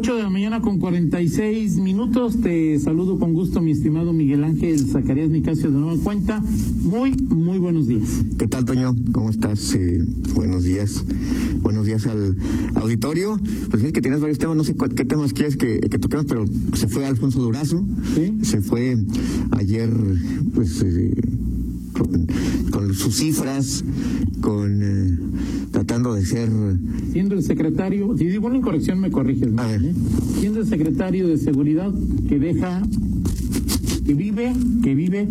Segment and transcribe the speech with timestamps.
[0.00, 2.40] 8 de la mañana con 46 minutos.
[2.40, 6.40] Te saludo con gusto, mi estimado Miguel Ángel Zacarías Nicasio de Nueva Cuenta.
[6.82, 8.08] Muy, muy buenos días.
[8.38, 8.94] ¿Qué tal, Toño?
[9.10, 9.74] ¿Cómo estás?
[9.74, 11.04] Eh, buenos días.
[11.62, 12.36] Buenos días al
[12.76, 13.40] auditorio.
[13.70, 16.26] Pues es que tienes varios temas, no sé cuál- qué temas quieres que, que toquemos,
[16.26, 16.44] pero
[16.74, 17.84] se fue Alfonso Durazo.
[18.14, 18.38] Sí.
[18.42, 18.96] Se fue
[19.50, 19.90] ayer,
[20.54, 21.12] pues, eh,
[21.98, 22.26] con,
[22.70, 23.84] con sus cifras,
[24.40, 25.18] con eh,
[25.70, 26.48] tratando de ser
[27.12, 29.50] Siendo el secretario, si digo una incorrección me corriges.
[29.50, 29.94] Miguel, ¿eh?
[30.40, 31.92] Siendo el secretario de Seguridad
[32.28, 32.82] que deja,
[34.06, 34.52] que vive,
[34.82, 35.28] que vive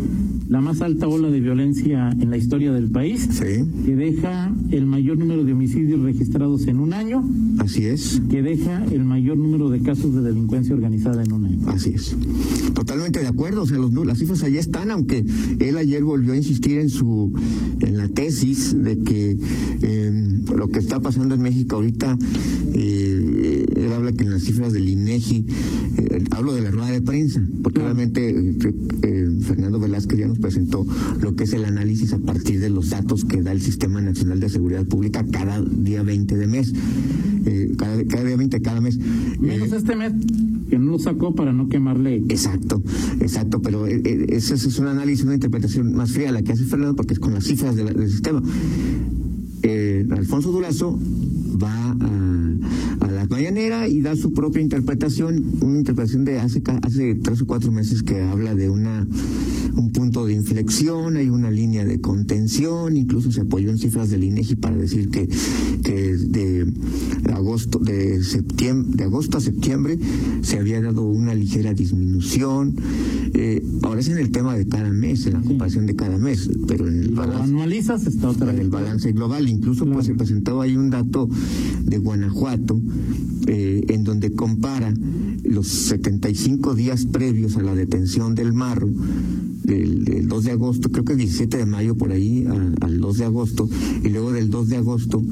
[0.49, 4.85] la más alta ola de violencia en la historia del país, Sí, que deja el
[4.85, 7.23] mayor número de homicidios registrados en un año,
[7.59, 11.70] así es, que deja el mayor número de casos de delincuencia organizada en un año.
[11.70, 12.15] así es.
[12.73, 15.26] Totalmente de acuerdo, o sea, los las cifras allá están, aunque
[15.59, 17.34] él ayer volvió a insistir en su
[17.82, 19.37] en la tesis de que
[19.82, 22.17] eh, lo que está pasando en México ahorita,
[22.73, 25.46] eh, él habla que en las cifras del INEGI,
[25.98, 28.57] eh, hablo de la rueda de prensa, porque obviamente eh,
[29.04, 30.85] eh, Fernando Velázquez ya nos presentó
[31.21, 34.40] lo que es el análisis a partir de los datos que da el Sistema Nacional
[34.40, 36.74] de Seguridad Pública cada día 20 de mes,
[37.46, 38.99] eh, cada, cada día 20 cada mes.
[39.40, 40.13] Menos este mes,
[40.70, 42.18] que no lo sacó para no quemarle.
[42.29, 42.82] Exacto,
[43.22, 47.13] exacto, pero ese es un análisis, una interpretación más fría la que hace Fernando porque
[47.13, 48.41] es con las cifras de la- del sistema.
[50.12, 50.98] Alfonso Durazo
[51.62, 52.87] va a
[53.18, 57.71] la mañanera y da su propia interpretación, una interpretación de hace, hace tres o cuatro
[57.71, 59.07] meses que habla de una
[59.77, 64.23] un punto de inflexión, hay una línea de contención, incluso se apoyó en cifras del
[64.23, 65.29] INEGI para decir que,
[65.83, 66.73] que de
[67.33, 69.97] agosto de septiembre de agosto a septiembre
[70.41, 72.75] se había dado una ligera disminución.
[73.33, 76.50] Eh, ahora es en el tema de cada mes, en la comparación de cada mes,
[76.67, 79.47] pero en el balance anualizas, está otra en el balance global.
[79.47, 79.97] Incluso Claro.
[79.97, 81.29] pues se presentó ahí un dato
[81.83, 82.79] de Guanajuato
[83.47, 84.93] eh, en donde compara
[85.43, 88.89] los 75 días previos a la detención del marro
[89.67, 93.00] del, del 2 de agosto, creo que el 17 de mayo por ahí a- al
[93.00, 93.69] 2 de agosto
[94.03, 95.23] y luego del 2 de agosto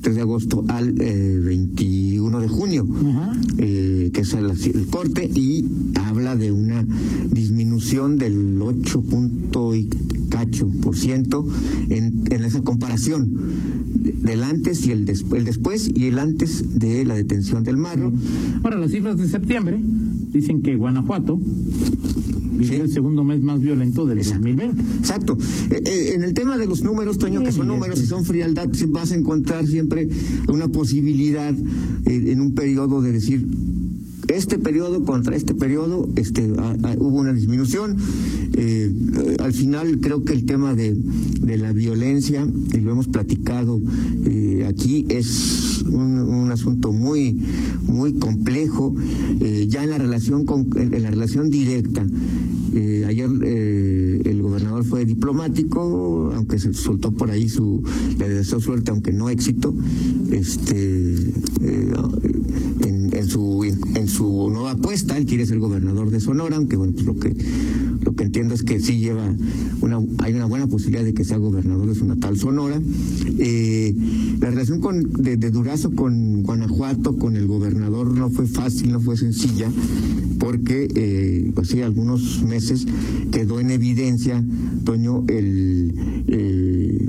[0.00, 2.86] 3 de agosto al eh, 21 de junio
[3.58, 5.64] eh, que es el, el corte, y
[5.94, 6.84] habla de una
[7.30, 9.88] disminución del 8 punto y
[10.30, 11.46] cacho por ciento
[11.90, 13.30] en, en esa comparación
[14.22, 18.12] del antes y el, después el después y el antes de la detención del marro.
[18.62, 19.78] Ahora, las cifras de septiembre
[20.32, 21.38] dicen que Guanajuato
[22.62, 22.74] Sí.
[22.74, 24.46] el segundo mes más violento del Exacto.
[24.48, 24.82] 2020.
[24.98, 25.38] Exacto.
[25.70, 28.08] Eh, eh, en el tema de los números, Toño, que son Sí, números y sí.
[28.08, 30.08] son frialdad, sí vas a encontrar siempre
[30.48, 31.52] una posibilidad
[32.06, 33.46] eh, en un periodo de decir
[34.34, 37.96] este periodo contra este periodo este ah, ah, hubo una disminución.
[38.56, 38.92] Eh,
[39.40, 43.80] al final creo que el tema de, de la violencia y lo hemos platicado
[44.24, 47.38] eh, aquí es un, un asunto muy
[47.86, 48.94] muy complejo.
[49.40, 52.06] Eh, ya en la relación con en la relación directa
[52.76, 57.82] eh, ayer eh, el gobernador fue diplomático, aunque se soltó por ahí su,
[58.18, 59.72] le deseó suerte, aunque no éxito,
[60.32, 61.14] este,
[61.62, 61.92] eh,
[62.80, 67.06] en, su en su nueva apuesta, él quiere ser gobernador de Sonora, aunque bueno, pues
[67.06, 67.32] lo que
[68.16, 69.34] que entiendo es que sí lleva
[69.80, 72.80] una, hay una buena posibilidad de que sea gobernador de su natal Sonora.
[73.38, 73.94] Eh,
[74.40, 79.16] la relación con, de, Durazo con Guanajuato, con el gobernador, no fue fácil, no fue
[79.16, 79.70] sencilla,
[80.38, 82.86] porque eh, pues sí, algunos meses
[83.30, 84.44] quedó en evidencia,
[84.84, 85.94] Toño, el,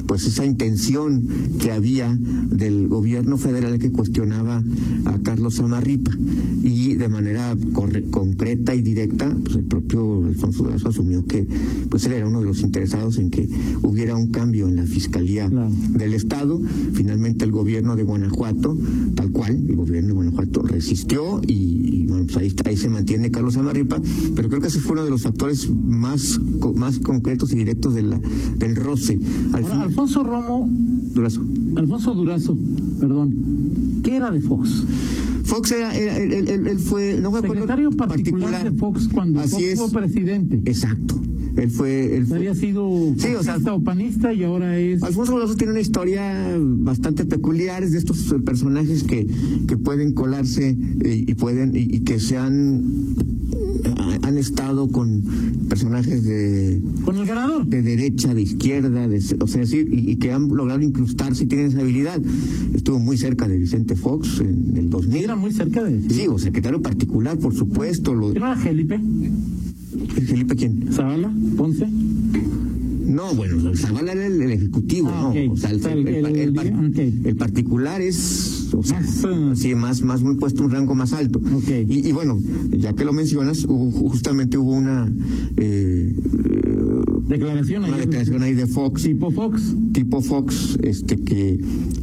[0.08, 1.28] pues esa intención
[1.60, 2.18] que había
[2.50, 4.64] del gobierno federal que cuestionaba
[5.06, 6.12] a Carlos Amarripa
[6.64, 11.48] y de manera corre- concreta y directa, pues el propio Alfonso Durazo asumió que
[11.90, 13.48] pues él era uno de los interesados en que
[13.84, 16.60] hubiera un cambio en la fiscalía del Estado.
[16.94, 18.78] Finalmente el gobierno de Guanajuato,
[19.16, 23.32] tal cual, el gobierno de Guanajuato resistió y, y, bueno, pues ahí, ahí se mantiene
[23.32, 24.02] Carlos Amarripa,
[24.36, 26.40] pero creo que ese fue uno de los factores más,
[26.76, 28.20] más concretos y directos de la,
[28.58, 29.20] del roce.
[29.54, 30.70] Al Ahora, fin, Alfonso Romo,
[31.14, 31.42] Durazo.
[31.78, 32.58] Alfonso Durazo,
[33.00, 33.34] perdón,
[34.04, 34.84] ¿qué era de Fox?
[35.46, 39.52] Fox era, era- él, él- él- él fue, no Secretario particular, de Fox cuando Así
[39.52, 39.80] Fox es.
[39.80, 40.62] fue presidente.
[40.66, 41.16] Exacto.
[41.56, 45.02] Él fue, él fue- Había sido Sí, o sea- o panista y ahora es...
[45.02, 49.26] Alfonso Durazo tiene una historia bastante peculiar, es de estos eh, personajes que,
[49.66, 50.76] que pueden colarse
[51.06, 52.84] eh, y pueden y, y que se han
[54.36, 55.22] han estado con
[55.70, 60.32] personajes de con el ganador de derecha, de izquierda, de, o sea, decir, y, que
[60.32, 62.22] han logrado incrustarse y tienen esa habilidad.
[62.74, 65.24] Estuvo muy cerca de Vicente Fox en el 2000.
[65.24, 68.14] Era muy cerca de Sí, o secretario particular, por supuesto.
[68.14, 68.32] Lo...
[68.32, 69.00] ¿Era Felipe?
[70.28, 70.92] ¿Felipe quién?
[70.92, 71.32] ¿Zabala?
[71.56, 71.88] ¿Ponce?
[71.88, 75.54] No, bueno, Zavala era el, ejecutivo, ah, ¿no?
[75.54, 80.72] O sea, el, el, particular es, o sea, más, sí, más, más un puesto un
[80.72, 81.42] rango más alto.
[81.68, 82.40] Y, y, bueno,
[82.72, 85.12] ya que lo mencionas, justamente hubo una
[85.58, 86.16] eh,
[87.28, 89.04] declaración, una declaración ahí de Fox.
[89.04, 89.76] Tipo Fox.
[89.94, 91.60] Tipo Fox, este que,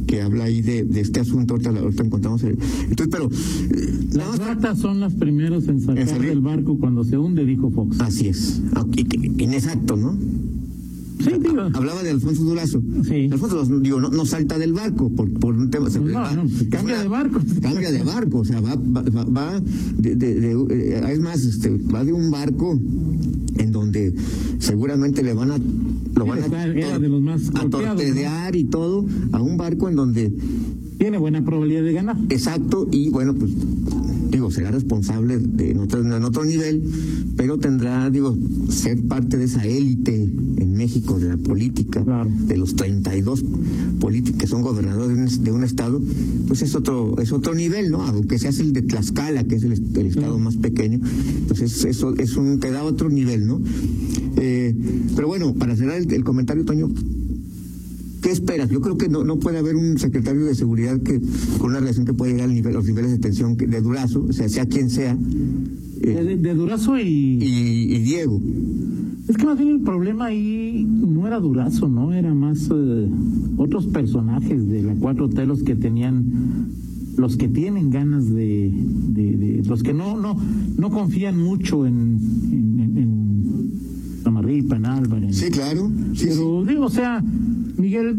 [0.07, 2.43] que habla ahí de, de este asunto, ahorita, ahorita encontramos.
[2.43, 3.25] entonces, pero.
[3.25, 7.99] Eh, las ratas son las primeras en sacar del barco cuando se hunde, dijo Fox.
[7.99, 8.61] Así es.
[9.37, 10.17] Inexacto, ¿no?
[11.23, 11.61] Sí, digo.
[11.73, 12.81] Hablaba de Alfonso Durazo.
[13.07, 13.29] Sí.
[13.31, 15.89] Alfonso digo, no, no salta del barco por, por un tema.
[15.89, 17.39] no, no, cambia de barco.
[17.61, 19.59] Cambia de barco, o sea, va, va, va
[19.97, 22.79] de, de, de, eh, es más, este, va de un barco
[23.57, 24.13] en donde
[24.59, 25.57] seguramente le van a
[26.15, 30.33] lo van a, de los más a torpedear y todo a un barco en donde
[30.97, 32.17] tiene buena probabilidad de ganar.
[32.29, 33.51] Exacto, y bueno, pues
[34.33, 36.83] digo, será responsable de en otro, en otro nivel,
[37.37, 38.35] pero tendrá, digo,
[38.69, 42.03] ser parte de esa élite en México de la política,
[42.47, 43.43] de los 32
[43.99, 46.01] políticos que son gobernadores de un, estado,
[46.47, 48.01] pues es otro es otro nivel, ¿no?
[48.01, 50.99] Aunque se hace el de Tlaxcala, que es el, estado más pequeño,
[51.37, 53.61] entonces eso es un te da otro nivel, ¿no?
[54.37, 54.75] Eh,
[55.15, 56.89] pero bueno, para cerrar el comentario, Toño,
[58.23, 58.69] ¿Qué esperas?
[58.69, 61.19] Yo creo que no, no puede haber un secretario de seguridad que
[61.59, 64.47] con una relación que pueda llegar a los niveles de tensión de Durazo, o sea,
[64.47, 65.17] sea quien sea.
[66.01, 67.03] Eh, de, Durazo y...
[67.41, 67.99] y...
[67.99, 68.41] Diego.
[69.27, 72.13] Es que más bien el problema ahí no era Durazo, ¿no?
[72.13, 73.09] Era más eh,
[73.57, 76.71] otros personajes de la cuatro telos que tenían
[77.17, 80.35] los que tienen ganas de, de, los que no no
[80.77, 82.17] no confían mucho en,
[82.51, 83.03] en, en,
[84.25, 85.37] en Álvarez.
[85.37, 85.91] Sí, claro.
[86.19, 87.23] Pero digo, o sea,
[87.77, 88.15] Miguel,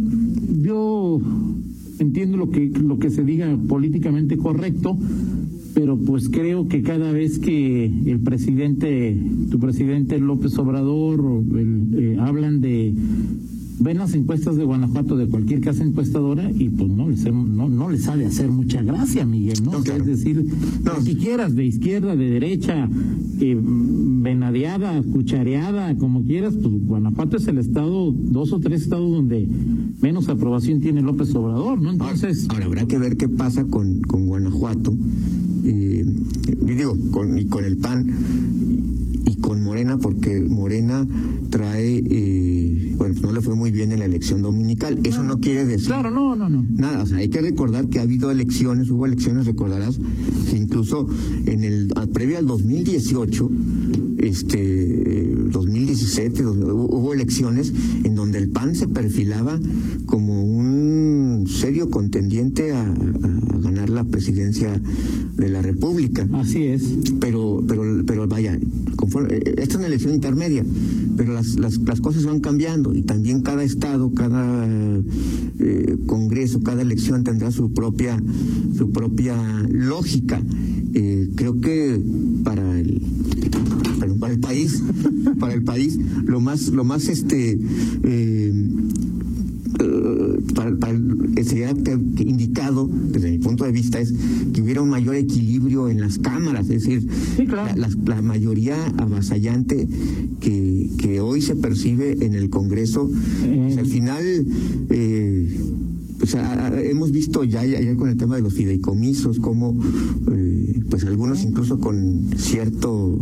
[0.62, 1.20] yo
[1.98, 4.98] entiendo lo que, lo que se diga políticamente correcto,
[5.74, 9.16] pero pues creo que cada vez que el presidente,
[9.50, 12.94] tu presidente López Obrador, eh, hablan de
[13.80, 17.90] ven las encuestas de Guanajuato de cualquier casa encuestadora y pues no les, no, no
[17.90, 19.78] les ha de hacer mucha gracia, Miguel, ¿no?
[19.78, 20.44] Es decir,
[20.84, 21.00] no.
[21.00, 22.88] si quieras, de izquierda, de derecha,
[23.40, 29.48] eh, venadeada, cuchareada, como quieras, pues Guanajuato es el estado, dos o tres estados donde
[30.00, 31.92] menos aprobación tiene López Obrador, ¿no?
[31.92, 32.46] Entonces...
[32.50, 34.96] Ahora, habrá que ver qué pasa con, con Guanajuato,
[35.64, 36.04] eh,
[36.66, 38.06] y digo, con, y con el PAN
[39.74, 41.04] Morena, porque Morena
[41.50, 42.00] trae...
[42.08, 45.00] Eh, bueno, no le fue muy bien en la elección dominical.
[45.02, 45.88] Eso no quiere decir.
[45.88, 46.64] Claro, no, no, no.
[46.70, 49.98] Nada, o sea, hay que recordar que ha habido elecciones, hubo elecciones, recordarás,
[50.54, 51.08] incluso
[51.46, 53.50] en el previo al 2018,
[54.24, 57.72] este 2017 hubo elecciones
[58.04, 59.58] en donde el PAN se perfilaba
[60.06, 62.84] como un serio contendiente a,
[63.62, 64.78] ganar la presidencia
[65.36, 66.28] de la República.
[66.34, 66.82] Así es.
[67.18, 68.58] Pero pero pero vaya,
[68.96, 70.64] conforme, esta es una elección intermedia,
[71.16, 74.66] pero las, las, las cosas van cambiando y también cada estado, cada
[75.58, 78.22] eh, congreso, cada elección tendrá su propia
[78.76, 79.36] su propia
[79.70, 80.42] lógica.
[80.94, 82.00] Eh, creo que
[82.44, 83.02] para el
[84.18, 84.82] para el país,
[85.38, 87.58] para el país, lo más, lo más este eh,
[88.02, 88.64] eh
[90.54, 90.98] para, para
[91.42, 94.14] sería indicado desde mi punto de vista es
[94.52, 97.08] que hubiera un mayor equilibrio en las cámaras, es decir,
[98.06, 99.88] la, mayoría avasallante
[100.40, 103.10] que, que hoy se percibe en el Congreso,
[103.44, 104.46] pues, al final
[104.90, 105.60] eh,
[106.18, 106.36] pues
[106.84, 109.78] hemos visto ya, ya, con el tema de los fideicomisos, como
[110.32, 113.20] eh, pues algunos incluso con cierto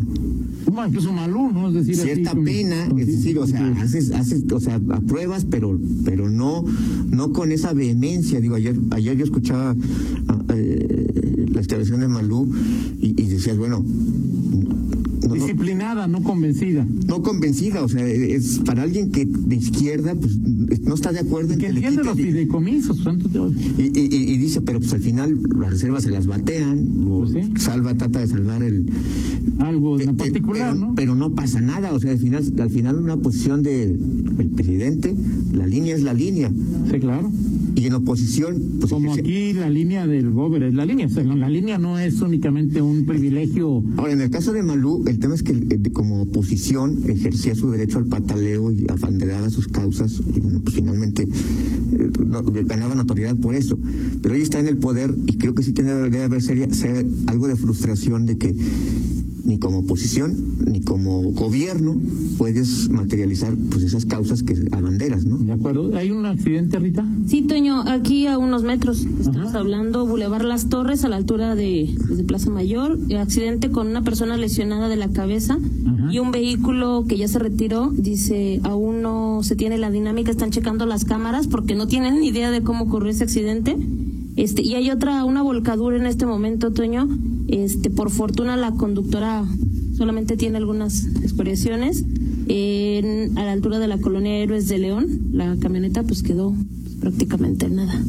[0.87, 1.69] incluso Malú, ¿no?
[1.69, 6.29] Es decir, cierta pena, es decir, o sea, haces, haces, o sea, apruebas, pero, pero
[6.29, 6.65] no,
[7.09, 8.41] no con esa vehemencia.
[8.41, 9.75] Digo, ayer, ayer yo escuchaba
[10.29, 12.51] ah, eh, la expresión de Malú
[13.01, 13.85] y, y decías, bueno,
[15.33, 16.87] disciplinada, no convencida.
[17.07, 21.55] No convencida, o sea, es para alguien que de izquierda pues no está de acuerdo
[21.55, 22.99] en que, entiende los fideicomisos,
[23.79, 27.63] y, y, y, dice, pero pues al final las reservas se las batean, o pues
[27.63, 28.87] salva, trata de salvar el
[29.59, 30.95] algo en particular, pero, ¿no?
[30.95, 33.99] Pero no pasa nada, o sea, al final, al final una posición del
[34.55, 35.15] presidente,
[35.53, 36.51] la línea es la línea.
[36.91, 37.31] Sí, claro
[37.75, 38.63] y en oposición.
[38.81, 41.99] Pues, Como aquí la línea del Gober es la línea, o sea, la línea no
[41.99, 43.83] es únicamente un privilegio.
[43.97, 47.71] Ahora, en el caso de Malú, el tema es que eh, como oposición ejercía su
[47.71, 52.11] derecho al pataleo y abanderaba sus causas, y bueno, pues finalmente eh,
[52.65, 53.79] ganaba notoriedad por eso.
[54.21, 57.49] Pero hoy está en el poder y creo que sí tiene, debe haber ser, algo
[57.49, 58.55] de frustración de que
[59.45, 60.35] ni como oposición,
[60.67, 61.97] ni como gobierno
[62.39, 65.39] puedes materializar pues esas causas que abanderas, ¿no?
[65.39, 65.95] De acuerdo.
[65.97, 67.05] ¿Hay un accidente, Rita?
[67.27, 69.05] Sí, Toño, aquí a unos metros.
[69.21, 72.99] Estamos hablando Boulevard Las Torres, a la altura de, de Plaza Mayor.
[73.19, 76.13] Accidente con una persona lesionada de la cabeza Ajá.
[76.13, 77.91] y un vehículo que ya se retiró.
[77.91, 82.29] Dice, aún no se tiene la dinámica, están checando las cámaras porque no tienen ni
[82.29, 83.77] idea de cómo ocurrió ese accidente.
[84.37, 87.09] Este, y hay otra, una volcadura en este momento, Toño.
[87.49, 89.45] Este, por fortuna la conductora
[89.97, 92.05] solamente tiene algunas excoriaciones.
[92.49, 96.55] En, a la altura de la colonia Héroes de León, la camioneta pues quedó
[97.01, 98.03] prácticamente en nada.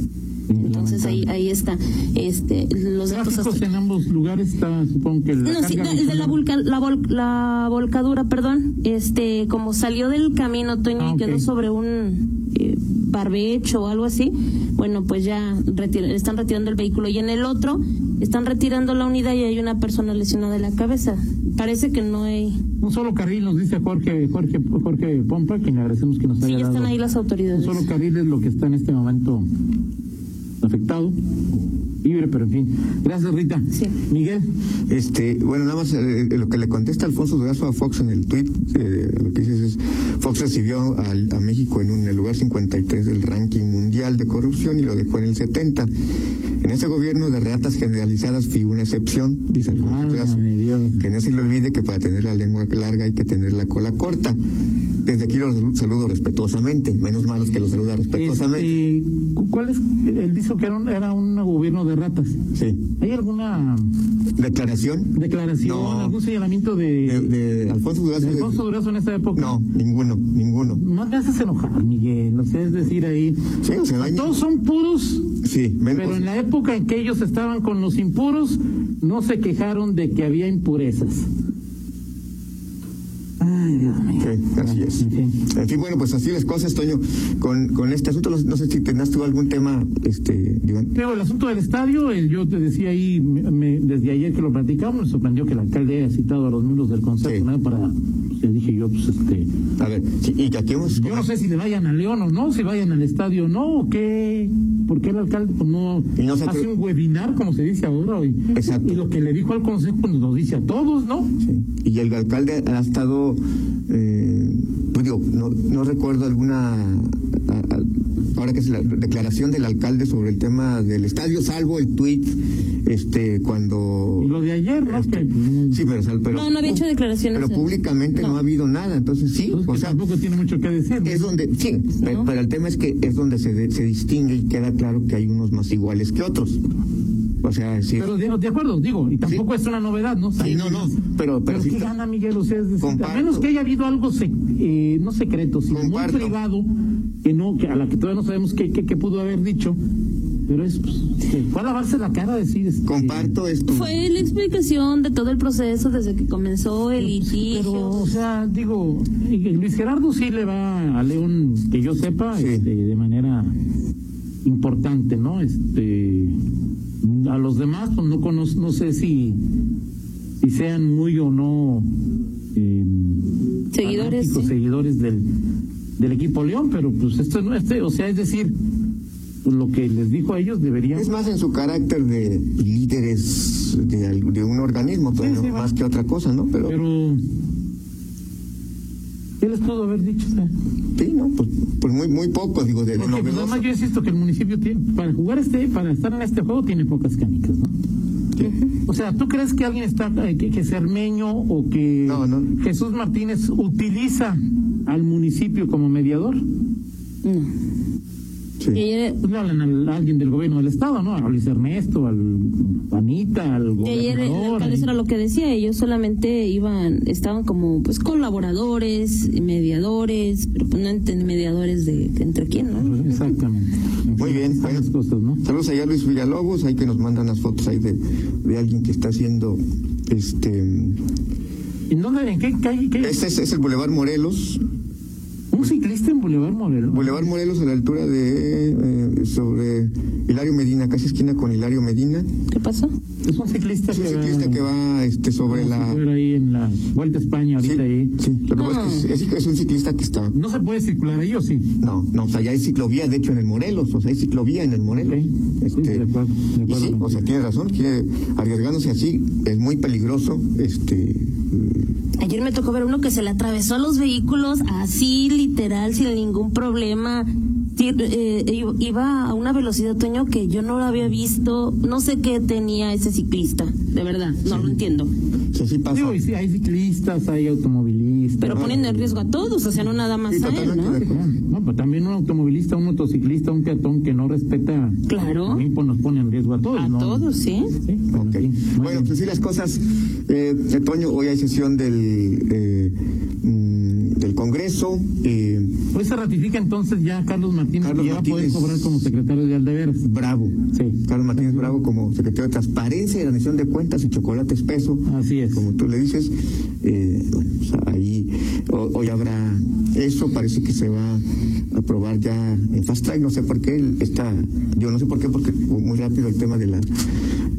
[0.50, 1.78] Entonces ahí ahí está.
[2.16, 6.16] Este, los datos hasta- en ambos lugares está, supongo que la no, sí, el de
[6.16, 11.36] la, la, vol- la volcadura, perdón, este, como salió del camino, Toño, Ah, y quedó
[11.36, 11.40] ok.
[11.42, 14.32] sobre un eh, barbecho o algo así,
[14.76, 15.58] bueno, pues ya
[16.16, 17.08] están retirando el vehículo.
[17.10, 17.80] Y en el otro,
[18.20, 21.16] están retirando la unidad y hay una persona lesionada de la cabeza.
[21.58, 22.54] Parece que no hay...
[22.82, 26.46] Un solo carril nos dice Jorge, Jorge, Jorge Pompa, que le agradecemos que nos Sí,
[26.46, 26.86] haya ya están dado.
[26.88, 27.64] ahí las Un autoridades.
[27.64, 29.42] solo carril es lo que está en este momento
[30.64, 31.12] afectado.
[32.04, 32.68] Libre, pero en fin.
[33.04, 33.62] Gracias, Rita.
[33.72, 33.86] Sí.
[34.12, 34.42] Miguel.
[34.90, 38.26] Este, bueno, nada más eh, lo que le contesta Alfonso Durazo a Fox en el
[38.26, 38.46] tweet,
[38.76, 39.78] eh, lo que dices es,
[40.20, 44.26] Fox recibió al- a, México en, un, en el lugar 53 del ranking mundial de
[44.26, 45.86] corrupción y lo dejó en el 70.
[46.64, 50.38] En ese gobierno de reatas generalizadas fui una excepción, dice Alfonso Durazo.
[51.02, 53.66] Que no se le olvide que para tener la lengua larga hay que tener la
[53.66, 54.34] cola corta.
[55.04, 58.98] Desde aquí los saludo respetuosamente, menos malos que los saluda respetuosamente.
[58.98, 59.78] Este, cu- ¿Cuál es?
[59.78, 62.28] Él dijo que era un, era un gobierno de ratas.
[62.56, 62.76] Sí.
[63.02, 63.76] ¿Hay alguna
[64.38, 65.14] ¿Declaración?
[65.20, 66.00] declaración, No.
[66.02, 67.22] algún señalamiento de, De,
[67.66, 68.26] de Alfonso Durazo.
[68.28, 69.42] de Alfonso Durazo en esa época?
[69.42, 70.76] No, ninguno, ninguno.
[70.78, 72.40] No te haces enojar, Miguel.
[72.40, 73.36] O sea, es decir, ahí.
[73.62, 77.22] Sí, o sea, Todos son puros, Sí, ven- pero en la época en que ellos
[77.22, 78.58] estaban con los impuros,
[79.02, 81.10] no se quejaron de que había impurezas.
[83.46, 84.22] Ay, Dios mío.
[84.24, 85.02] Sí, así es.
[85.04, 85.32] En fin.
[85.58, 87.00] En fin, bueno, pues así las cosas, Toño,
[87.40, 88.30] con, con este asunto.
[88.30, 90.88] No, sé si tenías tú algún tema, este, Iván.
[90.96, 94.52] El asunto del estadio, eh, yo te decía ahí, me- me- desde ayer que lo
[94.52, 97.44] platicamos, me sorprendió que el alcalde haya citado a los miembros del consejo, Sí.
[97.44, 97.60] ¿no?
[97.60, 99.48] Para, pues, le dije yo, pues este,
[99.84, 101.02] A ver, sí, y que aquí hemos...
[101.02, 103.48] yo no sé si le vayan a León o no, si vayan al estadio o
[103.48, 104.50] no, o qué,
[104.88, 108.30] porque el alcalde pues, no, Y no hace un webinar, como se dice ahora, y,
[108.56, 108.92] Exacto.
[108.92, 111.28] y lo que le dijo al consejo, pues nos dice a todos, ¿no?
[111.40, 111.64] Sí.
[111.86, 113.33] Y el alcalde ha estado,
[113.90, 114.50] eh,
[114.94, 117.84] pues digo, no, no recuerdo alguna, a- a-
[118.38, 122.26] ahora que es la declaración del alcalde sobre el tema del estadio, salvo el tuit,
[122.88, 124.22] este, cuando...
[124.24, 125.02] Y lo de ayer, ¿no?
[125.04, 125.10] Sí,
[125.86, 127.40] pero, pero, No, no había hecho declaraciones.
[127.42, 128.30] pero en- públicamente no.
[128.30, 128.36] No.
[128.38, 131.02] ha habido nada, entonces sí, o sea, tampoco tiene mucho que decir.
[131.02, 131.10] ¿no?
[131.10, 134.36] es donde, sí, pero, pero el tema es que es donde se, de- se distingue
[134.36, 136.58] y queda claro que hay unos más iguales que otros.
[137.46, 137.98] O sea, sí.
[138.00, 140.32] Pero de, de acuerdo, digo, y tampoco es una novedad, ¿no?
[140.32, 142.38] Sí, no, no, pero, pero, Pero sí ¿qué gana Miguel?
[142.38, 145.80] O sea, es decir, a menos que haya habido algo, sec- eh, no secreto, sino
[145.82, 146.14] Comparto.
[146.14, 146.64] muy privado,
[147.22, 149.76] que no, que a la que todavía no sabemos qué, qué, qué pudo haber dicho,
[150.48, 150.96] pero es, pues,
[151.32, 152.66] que fue a lavarse la cara decir...
[152.68, 153.74] este, comparto esto.
[153.74, 157.58] Fue la explicación de todo el proceso desde que comenzó el litigio.
[157.62, 162.46] pero, o sea, digo, Luis Gerardo sí le va a León, que yo sepa, Sí.
[162.48, 163.44] este, de manera
[164.46, 165.40] importante, ¿no?
[165.42, 166.28] Este,
[167.30, 169.34] a los demás, pues no conozco, no sé si,
[170.42, 171.84] si sean muy o no
[172.56, 172.86] eh,
[173.72, 174.44] Seguidores, sí.
[174.46, 175.22] seguidores del,
[176.00, 178.54] del equipo León, pero pues esto no, este, o sea, es decir,
[179.44, 183.78] pues, lo que les dijo a ellos deberían Es más en su carácter de líderes
[183.88, 185.76] de, al- de un organismo, pero Sí, no sí, más va.
[185.76, 186.46] que otra cosa, ¿no?
[186.52, 187.16] Pero, pero
[189.44, 190.26] ¿qué les pudo haber dicho?
[190.98, 191.28] Sí, ¿no?
[191.36, 191.50] Pues,
[191.82, 194.58] pues muy, muy poco, digo, de, de Porque pues, además yo insisto que el municipio
[194.58, 197.66] tiene, para jugar este, para estar en este juego tiene pocas canicas, ¿no?
[198.38, 198.48] Sí.
[198.88, 202.64] O sea, ¿tú crees que alguien está, eh, que, que Cermeño o que No, no.
[202.64, 204.38] Jesús Martínez utiliza
[204.86, 206.38] al municipio como mediador?
[206.38, 207.32] No.
[208.64, 208.72] Sí.
[208.72, 211.16] Y ayer, Pues le hablan al- a alguien del gobierno del estado, ¿no?
[211.16, 212.20] A Luis Ernesto, al
[212.92, 214.64] Anita, al y ayer el gobernador.
[214.64, 214.74] ahí.
[214.74, 220.82] eso era lo que decía, ellos solamente iban, estaban como pues colaboradores, mediadores, pero pues
[220.84, 220.90] no
[221.26, 222.96] mediadores de, de entre quién, ¿no?
[223.10, 223.72] Exactamente.
[224.06, 225.38] En Muy bien, las cosas, ¿no?
[225.44, 228.84] Saludos allá a Luis Villalobos, ahí que nos mandan las fotos ahí de, de alguien
[228.84, 229.58] que está haciendo,
[230.10, 230.60] este,
[231.90, 232.90] ¿En dónde, en qué calle?
[232.90, 234.60] qué- este es, es el Boulevard Morelos,
[235.52, 236.94] Un ciclista en Boulevard Morelos.
[236.94, 239.90] Boulevard Morelos a la altura de, eh, sobre
[240.28, 242.90] Hilario Medina, casi esquina con Hilario Medina, ¿Qué pasó?
[243.28, 245.92] Es un ciclista, Es un que, ciclista que va este, sobre la...
[245.92, 248.12] ahí en la Vuelta a España, Sí, ahorita ahí.
[248.20, 250.30] sí, lo que pasa es que es, es- es un ciclista que está...
[250.34, 251.58] No se puede circular ahí, ¿o sí?
[251.80, 254.16] No, no, o sea, ya hay ciclovía, de hecho, en el Morelos, o sea, hay
[254.18, 255.14] ciclovía en el Morelos.
[255.14, 258.06] Ok, sí, Este, de acuerdo, de y acuerdo sí, o sea, tiene razón, quiere,
[258.38, 261.16] arriesgándose así, es muy peligroso, este...
[262.20, 266.14] Ayer me tocó ver uno que se le atravesó a los vehículos así, literal, sin
[266.16, 267.26] ningún problema.
[267.76, 268.46] Sí, eh,
[268.80, 271.72] iba a una velocidad, Toño, que yo no lo había visto.
[271.72, 275.06] No sé qué tenía ese ciclista, de verdad, no lo entiendo.
[275.06, 275.96] O sea, sí pasa.
[275.96, 278.40] Digo, sí, hay ciclistas, hay automovilistas.
[278.40, 280.92] Pero ponen en riesgo a todos, o sea, no nada más Sí, a él, ¿no?
[281.54, 284.92] No, pero también un automovilista, un motociclista, un peatón que no respeta.
[285.08, 285.58] Claro.
[285.74, 287.00] Pues, nos pone en riesgo a todos, A ¿no?
[287.00, 287.64] todos, sí.
[287.86, 287.98] Sí,
[288.78, 289.80] Bueno, pues sí, las cosas.
[290.30, 290.56] Eh,
[290.86, 291.94] Toño, hoy hay sesión del,
[292.52, 292.92] eh,
[293.44, 295.00] mm, del Congreso.
[295.24, 295.60] Eh,
[295.96, 298.54] Hoy se ratifica entonces ya Carlos Martínez Carlos que ya va a poder Martínez.
[298.62, 300.12] cobrar como secretario de Aldeveras.
[300.12, 300.50] Bravo.
[300.78, 300.84] Sí.
[301.08, 304.98] Carlos Martínez Bravo como secretario de Transparencia y Rendición de Cuentas y Chocolate Espeso.
[305.16, 305.54] Así es.
[305.54, 306.30] Como tú le dices.
[306.84, 308.13] Eh, bueno, pues ahí
[308.72, 309.36] hoy habrá
[309.96, 310.30] eso.
[310.32, 311.16] Parece que se va
[311.76, 313.20] a aprobar ya en fast track.
[313.20, 313.76] No sé por qué.
[314.00, 314.34] Está,
[314.78, 316.80] yo no sé por qué, porque muy rápido el tema de la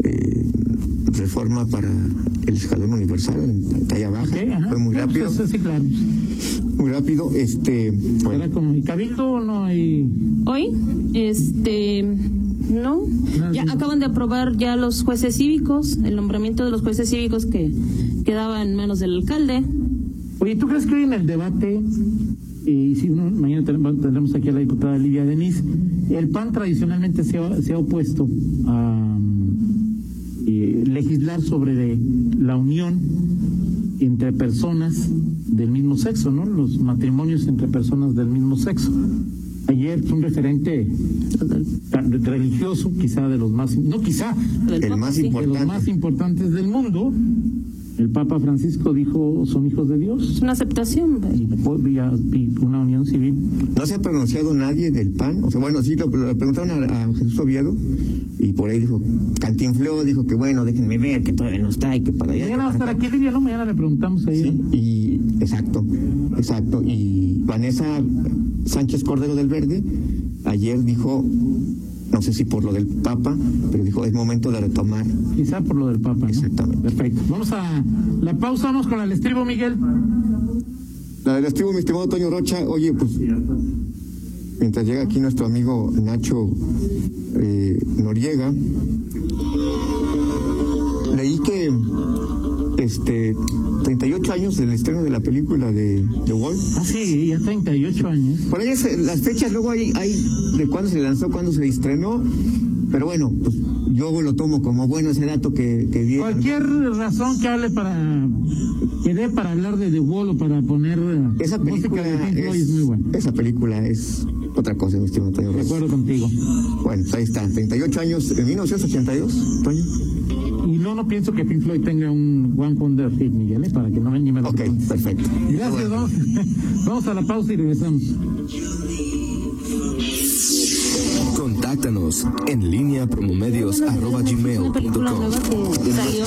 [0.05, 0.47] eh,
[1.13, 1.91] reforma para
[2.47, 4.27] el escalón universal en talla baja.
[4.69, 5.31] Fue muy Bueno, rápido.
[5.35, 5.85] pues, sí, claro.
[6.77, 7.31] Muy rápido.
[7.35, 7.91] Este,
[8.25, 10.09] bueno, Era como, ¿y Cabildo o no hay?
[10.47, 10.69] Hoy,
[11.15, 13.03] este, no,
[13.39, 17.47] No, ya acaban de aprobar ya los jueces cívicos, el nombramiento de los jueces cívicos
[17.47, 17.71] que
[18.25, 19.63] quedaba en manos del alcalde.
[20.45, 21.81] Oye, ¿tú crees que hoy en el debate,
[22.67, 25.65] y si uno, mañana tendremos aquí a la diputada Lidia Denis,
[26.11, 28.29] el PAN tradicionalmente se ha, se ha opuesto
[28.67, 31.99] a mm, eh, legislar sobre de
[32.39, 33.01] la unión
[34.01, 35.09] entre personas
[35.47, 36.45] del mismo sexo, ¿no?
[36.45, 38.93] Los matrimonios entre personas del mismo sexo.
[39.67, 40.87] Ayer un referente
[42.21, 44.37] religioso, quizá de los más, no quizá,
[44.71, 45.31] el más sí.
[45.31, 47.15] de los más importantes del mundo,
[47.99, 51.21] el Papa Francisco dijo, son hijos de Dios Es una aceptación.
[51.21, 51.81] pues.
[51.85, 52.11] y, y a-
[52.61, 53.35] una unión civil.
[53.77, 55.45] No se ha pronunciado nadie del PAN.
[55.45, 57.75] O sea, bueno, sí, lo, lo preguntaron a, a Jesús Oviedo
[58.39, 59.01] y por ahí dijo,
[59.41, 62.45] cantinfló, dijo que bueno, déjenme ver, que todavía no está y que para allá.
[62.45, 63.09] Mañana va a estar aquí.
[63.09, 63.41] Lidia, ¿no?
[63.41, 64.43] Mañana le preguntamos ahí.
[64.43, 65.85] Sí, y exacto,
[66.37, 66.83] exacto.
[66.85, 68.03] Y Vanessa
[68.65, 69.83] Sánchez Cordero del Verde
[70.45, 71.25] ayer dijo,
[72.15, 73.37] no sé si por lo del Papa,
[73.73, 75.05] pero dijo, es momento de retomar.
[75.35, 76.29] Quizá por lo del Papa, ¿no?
[76.29, 76.89] Exactamente.
[76.89, 77.21] Perfecto.
[77.29, 77.83] Vamos a
[78.21, 79.77] la pausa, vamos con el estribo, Miguel.
[81.25, 83.19] La del estribo, mi estimado Toño Rocha, oye, pues
[84.61, 86.49] mientras llega aquí nuestro amigo Nacho
[87.35, 88.55] eh, Noriega,
[91.17, 91.75] leí que
[92.79, 93.35] este
[93.85, 96.57] 38 años del estreno de la película de The Wall.
[96.77, 98.41] Ah, sí, ya 38 años.
[98.51, 100.13] Por ahí es, las fechas luego hay, hay
[100.57, 102.23] de cuándo se lanzó, cuándo se estrenó,
[102.91, 103.55] pero bueno, pues
[103.93, 106.17] yo lo tomo como bueno ese dato que, que di.
[106.19, 106.63] Cualquier
[106.97, 108.27] razón que hable para
[109.05, 112.57] que dé para hablar de The Wall o para poner eh, Esa película de es,
[112.57, 113.19] es, muy buena.
[113.19, 116.29] esa película es otra cosa, mi estimado Toño De acuerdo contigo.
[116.83, 119.85] Bueno, ahí está, 38 años, en 1982, Toño.
[120.67, 123.71] Y no, no pienso que Pink Floyd tenga un One Wonder Hit, Miguel, ¿eh?
[123.71, 125.29] para que no me lo Ok, perfecto.
[125.51, 125.91] Gracias, Bueno.
[125.91, 126.11] vamos,
[126.87, 128.03] vamos a la pausa y regresamos.
[131.37, 134.25] Contáctanos en línea promomedios arroba Una
[134.73, 135.19] película gmail.com.
[135.21, 136.25] nueva que salió.